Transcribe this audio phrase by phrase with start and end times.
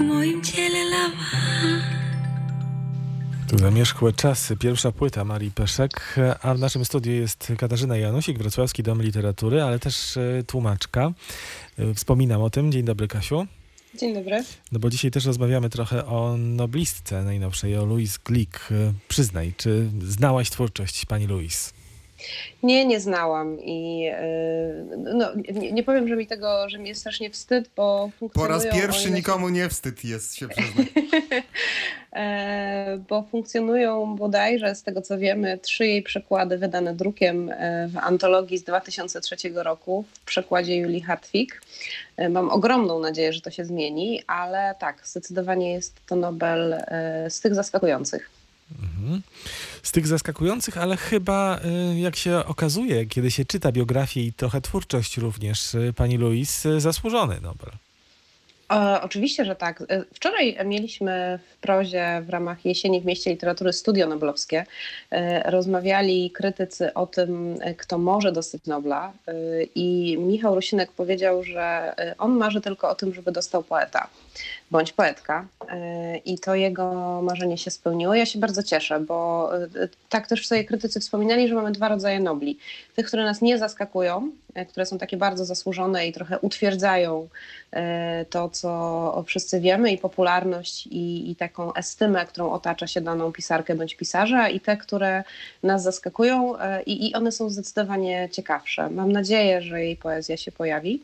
[0.00, 1.24] w moim ciele lawa.
[3.58, 9.02] Zamierzchłe czasy, pierwsza płyta Marii Peszek, a w naszym studiu jest Katarzyna Janusik, Wrocławski Dom
[9.02, 11.12] Literatury, ale też e, tłumaczka.
[11.78, 12.72] E, Wspominam o tym.
[12.72, 13.46] Dzień dobry, Kasiu.
[13.98, 14.44] Dzień dobry.
[14.72, 18.72] No bo dzisiaj też rozmawiamy trochę o noblistce najnowszej, o Louise Glick.
[18.72, 21.72] E, Przyznaj, czy znałaś twórczość pani Louise?
[22.62, 24.14] Nie, nie znałam i yy,
[24.96, 28.66] no, nie, nie powiem, że mi tego, że mi jest strasznie wstyd, bo Po raz
[28.72, 30.86] pierwszy nikomu nie wstyd jest się przyznać.
[32.12, 37.96] E, bo funkcjonują bodajże, z tego co wiemy, trzy jej przekłady wydane drukiem e, w
[37.96, 41.62] antologii z 2003 roku w przekładzie Julii Hartwig.
[42.16, 46.84] E, Mam ogromną nadzieję, że to się zmieni, ale tak, zdecydowanie jest to Nobel
[47.28, 48.39] z tych zaskakujących.
[48.78, 49.22] Mhm.
[49.82, 54.60] Z tych zaskakujących, ale chyba, e, jak się okazuje, kiedy się czyta biografię i trochę
[54.60, 57.70] twórczość również e, pani Louise, e, zasłużony Nobel.
[58.70, 59.82] E, oczywiście, że tak.
[59.88, 64.66] E, Wczoraj mieliśmy w prozie w ramach Jesieni w Mieście Literatury Studio Noblowskie.
[65.10, 69.12] E, Rozmawiali krytycy o tym, kto może dostać Nobla
[69.74, 74.08] i Michał Rusinek powiedział, że on marzy tylko o tym, żeby dostał poeta
[74.70, 75.46] bądź poetka
[76.24, 78.14] i to jego marzenie się spełniło.
[78.14, 79.50] Ja się bardzo cieszę, bo
[80.08, 82.58] tak też sobie krytycy wspominali, że mamy dwa rodzaje Nobli.
[82.96, 84.30] Tych, które nas nie zaskakują,
[84.68, 87.28] które są takie bardzo zasłużone i trochę utwierdzają
[87.72, 93.32] e, to, co wszyscy wiemy i popularność i, i taką estymę, którą otacza się daną
[93.32, 95.24] pisarkę bądź pisarza i te, które
[95.62, 98.90] nas zaskakują e, i, i one są zdecydowanie ciekawsze.
[98.90, 101.02] Mam nadzieję, że jej poezja się pojawi.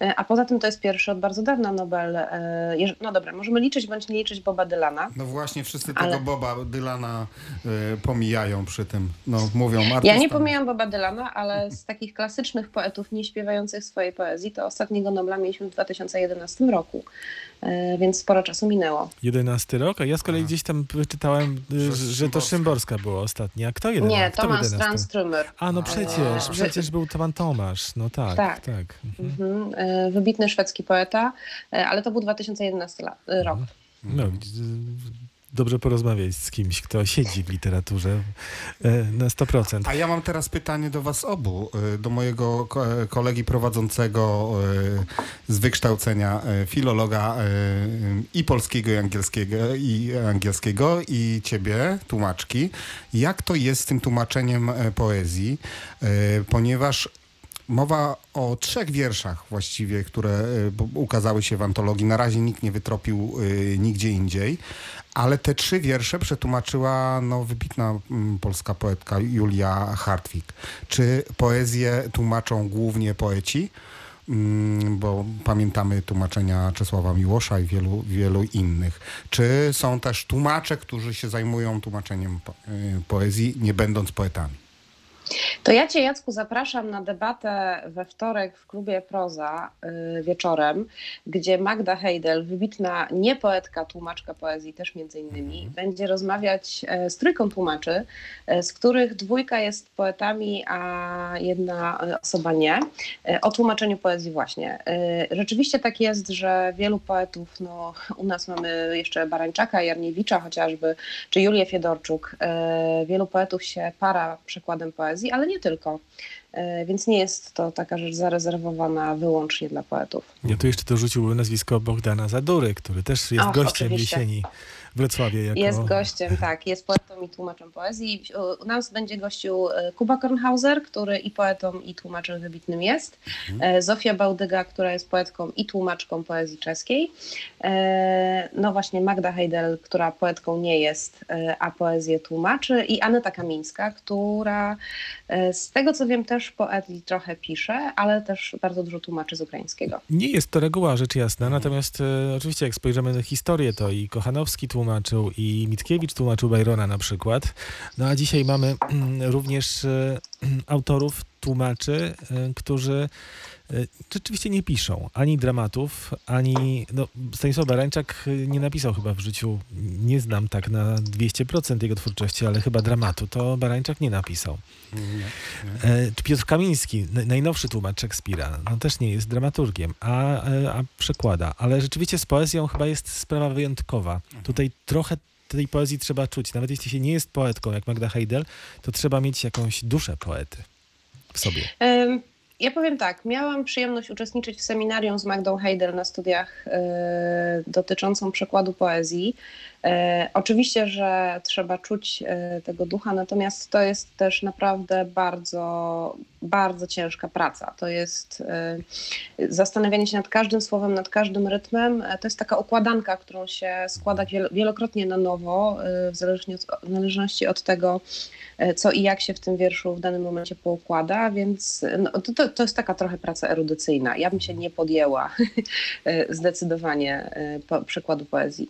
[0.00, 2.16] E, A poza tym to jest pierwszy od bardzo dawna Nobel.
[2.16, 5.08] e, No dobra, możemy liczyć bądź nie liczyć Boba Dylana.
[5.16, 7.26] No właśnie, wszyscy Ale- tego Boba Dylana
[8.02, 9.08] pomijają przy tym.
[9.26, 10.16] No mówią Ja artysta.
[10.18, 15.10] nie pomijam Boba Dylana, ale z takich klasycznych poetów nie śpiewających swojej poezji, to ostatniego
[15.10, 17.04] Nobla mieliśmy w 2011 roku,
[17.60, 19.10] e, więc sporo czasu minęło.
[19.22, 22.96] 11 rok, a ja z kolei gdzieś tam wyczytałem, y, Przez że to Szymborska.
[22.98, 23.68] Była ostatnia.
[23.68, 24.08] A kto jeden?
[24.08, 24.84] Nie, kto Thomas 11?
[24.88, 25.44] Tranströmer.
[25.58, 27.96] A no przecież, Że- przecież był to pan Tomasz.
[27.96, 28.60] No tak, tak.
[28.60, 28.98] Tak.
[29.20, 29.50] Mhm.
[29.52, 31.32] Mhm, e, Wybitny szwedzki poeta,
[31.72, 33.58] e, ale to był 2011 la- e, rok.
[34.04, 34.30] No, y,
[35.54, 38.20] dobrze porozmawiać z kimś, kto siedzi w literaturze
[38.84, 39.80] y, na 100%.
[39.84, 44.52] A ja mam teraz pytanie do was obu, y, do mojego ko- kolegi prowadzącego
[45.48, 47.36] z wykształcenia filologa
[48.34, 52.70] i polskiego, i angielskiego, i angielskiego, i ciebie, tłumaczki.
[53.14, 55.58] Jak to jest z tym tłumaczeniem poezji?
[56.50, 57.08] Ponieważ
[57.68, 62.06] Mowa o trzech wierszach właściwie, które y, ukazały się w antologii.
[62.06, 64.58] Na razie nikt nie wytropił y, nigdzie indziej,
[65.14, 70.44] ale te trzy wiersze przetłumaczyła no, wybitna mm, polska poetka Julia Hartwig.
[70.88, 73.70] Czy poezję tłumaczą głównie poeci?
[74.28, 79.00] Mm, Bo pamiętamy tłumaczenia Czesława Miłosza i wielu, wielu innych.
[79.30, 84.63] Czy są też tłumacze, którzy się zajmują tłumaczeniem y, poezji, nie będąc poetami?
[85.62, 89.70] To ja Cię, Jacku, zapraszam na debatę we wtorek w klubie Proza
[90.18, 90.88] y, wieczorem,
[91.26, 97.16] gdzie Magda Heidel, wybitna nie poetka, tłumaczka poezji też między innymi, będzie rozmawiać e, z
[97.16, 98.04] trójką tłumaczy,
[98.46, 102.80] e, z których dwójka jest poetami, a jedna osoba nie,
[103.42, 104.78] o tłumaczeniu poezji właśnie.
[105.30, 110.96] Rzeczywiście tak jest, że wielu poetów, no u nas mamy jeszcze Barańczaka, Jarniewicza chociażby,
[111.30, 112.36] czy Julię Fiedorczuk,
[113.06, 115.98] wielu poetów się para przekładem poezji, ale nie tylko.
[116.52, 120.24] E, Więc nie jest to taka rzecz zarezerwowana wyłącznie dla poetów.
[120.44, 124.16] Ja tu jeszcze dorzuciłbym nazwisko Bogdana Zadury, który też jest Ach, gościem oczywiście.
[124.20, 124.42] jesieni
[124.94, 125.38] w Wrocławiu.
[125.38, 125.60] Jako...
[125.60, 128.22] Jest gościem, tak, jest poetą i tłumaczem poezji.
[128.62, 133.18] U- nas będzie gościu e, Kuba Kornhauser, który i poetą, i tłumaczem wybitnym jest.
[133.60, 137.10] E, Zofia Bałdyga, która jest poetką i tłumaczką poezji czeskiej.
[137.64, 141.24] E, No właśnie Magda Heidel, która poetką nie jest,
[141.58, 142.84] a poezję tłumaczy.
[142.84, 144.76] I Aneta Kamińska, która
[145.52, 150.00] z tego co wiem też poezji trochę pisze, ale też bardzo dużo tłumaczy z ukraińskiego.
[150.10, 154.08] Nie jest to reguła, rzecz jasna, natomiast e, oczywiście jak spojrzymy na historię, to i
[154.08, 157.54] Kochanowski tłumaczył, i Mickiewicz tłumaczył Byrona na przykład.
[157.98, 158.76] No a dzisiaj mamy
[159.34, 160.18] również e,
[160.66, 163.08] autorów, tłumaczy, e, którzy
[164.14, 166.86] rzeczywiście nie piszą ani dramatów, ani...
[166.92, 169.58] No, Stanisław Barańczak e, nie napisał chyba w życiu,
[170.04, 174.58] nie znam tak na 200% jego twórczości, ale chyba dramatu to Barańczak nie napisał.
[175.84, 180.84] E, Czy Piotr Kamiński, najnowszy tłumacz Szekspira, no też nie jest dramaturgiem, a, e, a
[180.98, 181.54] przekłada.
[181.58, 184.20] Ale rzeczywiście z poezją chyba jest sprawa wyjątkowa.
[184.42, 185.16] Tutaj trochę
[185.48, 186.54] tej poezji trzeba czuć.
[186.54, 188.44] Nawet jeśli się nie jest poetką jak Magda Heidel,
[188.82, 190.62] to trzeba mieć jakąś duszę poety
[191.32, 191.68] w sobie.
[191.78, 192.22] Em,
[192.60, 198.32] Ja powiem tak, miałam przyjemność uczestniczyć w seminarium z Magdą Heidel na studiach e, dotyczącą
[198.32, 199.36] przekładu poezji.
[199.84, 206.86] E, oczywiście, że trzeba czuć e, tego ducha, natomiast to jest też naprawdę bardzo, bardzo
[206.86, 207.74] ciężka praca.
[207.78, 208.78] To jest e,
[209.48, 212.04] zastanawianie się nad każdym słowem, nad każdym rytmem.
[212.20, 215.78] To jest taka układanka, którą się składa wielo- wielokrotnie na nowo,
[216.12, 216.16] w
[216.82, 218.00] zależności od, tego,
[218.76, 222.62] co i jak się w tym wierszu w danym momencie poukłada, więc no, to, to,
[222.62, 224.16] jest taka trochę praca erudycyjna.
[224.16, 225.30] Ja bym się nie podjęła
[226.30, 227.30] zdecydowanie
[227.68, 228.68] po, przekładu poezji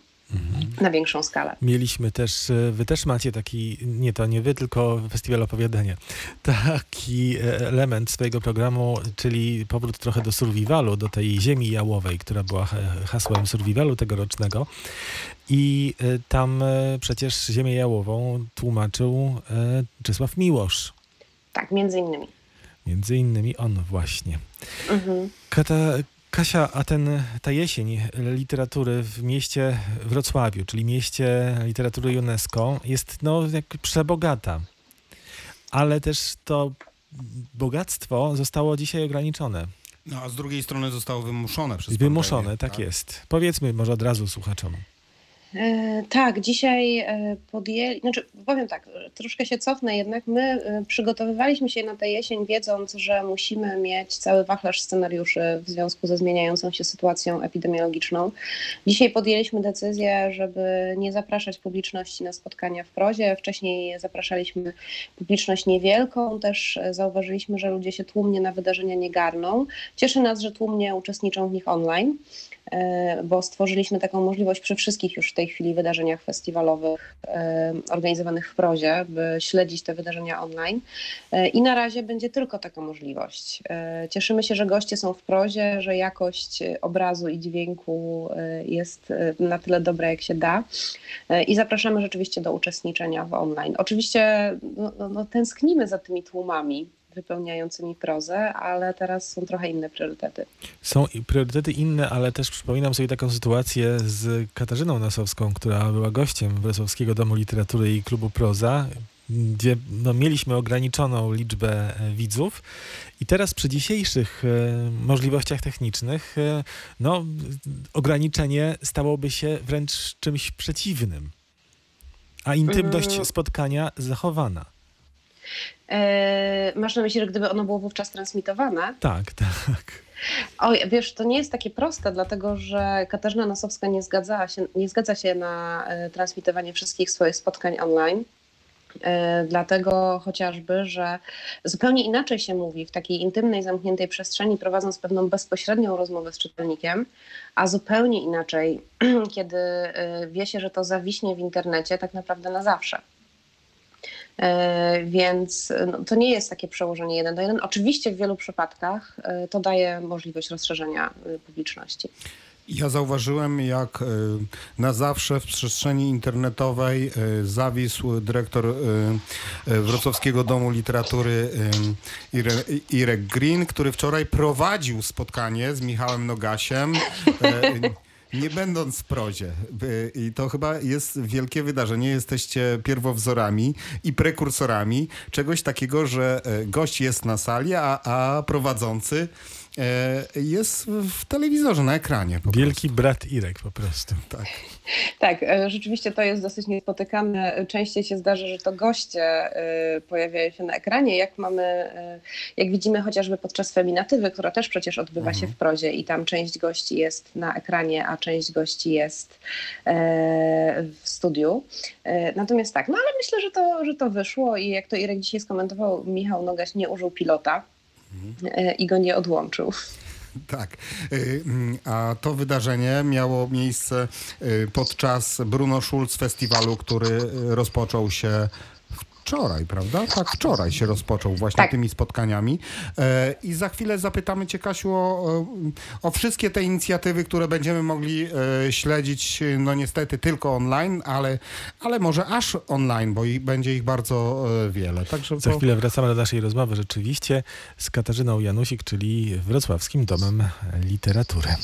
[0.81, 1.55] na większą skalę.
[1.61, 5.97] Mieliśmy też, e, wy też macie taki, nie to nie wy, tylko Festiwal Opowiadania,
[6.43, 12.43] taki e, element swojego programu, czyli powrót trochę do survivalu, do tej ziemi jałowej, która
[12.43, 14.67] była e, hasłem survivalu tegorocznego.
[15.49, 15.93] I
[16.29, 16.63] tam
[17.01, 19.41] przecież ziemię jałową tłumaczył
[20.03, 20.93] Czesław Miłosz.
[21.53, 22.27] Tak, między innymi.
[22.87, 24.39] Między innymi on właśnie.
[24.89, 25.29] Mhm.
[25.49, 25.75] Kata,
[26.35, 33.47] Kasia, a ten, ta jesień literatury w mieście Wrocławiu, czyli mieście literatury UNESCO, jest no
[33.53, 34.61] jak przebogata.
[35.71, 36.71] Ale też to
[37.53, 39.67] bogactwo zostało dzisiaj ograniczone.
[40.05, 43.21] No a z drugiej strony zostało wymuszone przez Wymuszone, pandemię, tak jest.
[43.29, 44.75] Powiedzmy może od razu słuchaczom.
[45.53, 51.69] E, Tak, dzisiaj e, podjęli, znaczy powiem tak, troszkę się cofnę jednak, my e, przygotowywaliśmy
[51.69, 56.71] się na tę jesień wiedząc, że musimy mieć cały wachlarz scenariuszy w związku ze zmieniającą
[56.71, 58.31] się sytuacją epidemiologiczną.
[58.87, 63.35] Dzisiaj podjęliśmy decyzję, żeby nie zapraszać publiczności na spotkania w prozie.
[63.35, 64.73] Wcześniej zapraszaliśmy
[65.15, 69.65] publiczność niewielką, też zauważyliśmy, że ludzie się tłumnie na wydarzenia nie garną.
[69.95, 72.17] Cieszy nas, że tłumnie uczestniczą w nich online
[73.23, 78.55] bo stworzyliśmy taką możliwość przy wszystkich już w tej chwili wydarzeniach festiwalowych e, organizowanych w
[78.55, 80.81] prozie, by śledzić te wydarzenia online.
[81.31, 83.63] E, I na razie będzie tylko taka możliwość.
[83.69, 88.65] E, Cieszymy się, że goście są w prozie, że jakość e, obrazu i dźwięku e,
[88.65, 90.63] jest e, na tyle dobra, jak się da.
[91.29, 93.75] E, I zapraszamy rzeczywiście do uczestniczenia w online.
[93.77, 99.89] Oczywiście no, no, no, tęsknimy za tymi tłumami wypełniającymi prozę, ale teraz są trochę inne
[99.89, 100.45] priorytety.
[100.81, 106.61] Są priorytety inne, ale też przypominam sobie taką sytuację z Katarzyną Nasowską, która była gościem
[106.61, 108.87] Wrocławskiego Domu Literatury i Klubu Proza,
[109.29, 112.63] gdzie no, mieliśmy ograniczoną liczbę e, widzów
[113.21, 116.63] i teraz przy dzisiejszych e, możliwościach technicznych e,
[116.99, 117.25] no,
[117.93, 121.29] ograniczenie stałoby się wręcz czymś przeciwnym,
[122.43, 123.25] a intymność Mm.
[123.25, 124.74] spotkania zachowana.
[125.89, 128.93] E, masz na myśli, że gdyby ono było wówczas transmitowane?
[128.99, 130.05] Tak, tak.
[130.59, 134.89] Oj, wiesz, to nie jest takie proste, dlatego że Katarzyna Nosowska nie, zgadzała się, nie
[134.89, 138.23] zgadza się na e, transmitowanie wszystkich swoich spotkań online.
[139.01, 141.19] E, Dlatego chociażby, że
[141.63, 147.05] zupełnie inaczej się mówi w takiej intymnej, zamkniętej przestrzeni, prowadząc pewną bezpośrednią rozmowę z czytelnikiem,
[147.55, 148.81] a zupełnie inaczej,
[149.35, 149.57] kiedy
[150.31, 153.01] wie się, że to zawiśnie w internecie tak naprawdę na zawsze.
[154.37, 157.59] E, Więc no, to nie jest takie przełożenie jeden do jeden.
[157.61, 162.09] Oczywiście w wielu przypadkach e, to daje możliwość rozszerzenia e, publiczności.
[162.67, 164.05] Ja zauważyłem, jak y,
[164.77, 167.11] na zawsze w przestrzeni internetowej
[167.41, 168.71] y, zawisł dyrektor y,
[169.71, 171.49] y, Wrocławskiego Domu Literatury
[172.33, 176.93] y, Ire- Irek Green, który wczoraj prowadził spotkanie z Michałem Nogasiem.
[178.41, 179.51] Nie będąc w prozie.
[180.15, 182.09] I to chyba jest wielkie wydarzenie.
[182.09, 189.27] Jesteście pierwowzorami i prekursorami czegoś takiego, że y, gość jest na sali, a, a prowadzący
[190.35, 192.39] jest w telewizorze, na ekranie.
[192.43, 194.15] Po Wielki brat Irek po prostu.
[194.15, 194.15] prostu.
[194.37, 194.45] Tak.
[195.19, 197.65] Tak, e, rzeczywiście to jest dosyć niespotykane.
[197.67, 202.19] Częściej się zdarza, że to goście e, pojawiają się na ekranie, jak mamy, e,
[202.57, 206.57] jak widzimy chociażby podczas feminatywy, która też przecież odbywa się w prozie i tam część
[206.57, 209.39] gości jest na ekranie, a część gości jest
[209.85, 211.63] e, w studiu.
[212.03, 215.19] E, Natomiast tak, no ale myślę, że to, że to wyszło i jak to Irek
[215.19, 217.63] dzisiaj skomentował, Michał Nogaś nie użył pilota
[218.43, 219.71] e, i go nie odłączył.
[220.47, 220.77] Tak.
[221.13, 224.07] Y, mm, A to wydarzenie miało miejsce
[224.41, 227.19] y, podczas Bruno Schulz festiwalu, który
[227.49, 228.49] rozpoczął się
[229.25, 230.07] wczoraj, prawda?
[230.07, 231.71] Tak, wczoraj się rozpoczął właśnie Tak.
[231.71, 232.59] tymi spotkaniami.
[232.97, 235.45] E, I za chwilę zapytamy Cię, Kasiu, o,
[236.01, 238.27] o wszystkie te inicjatywy, które będziemy mogli
[238.67, 241.39] e, śledzić, no niestety tylko online, ale,
[241.79, 245.05] ale może aż online, bo ich, będzie ich bardzo e, wiele.
[245.05, 247.43] Także Za to- chwilę wracamy do naszej rozmowy rzeczywiście
[247.77, 250.43] z Katarzyną Janusik, czyli Wrocławskim Domem
[250.83, 251.55] Literatury.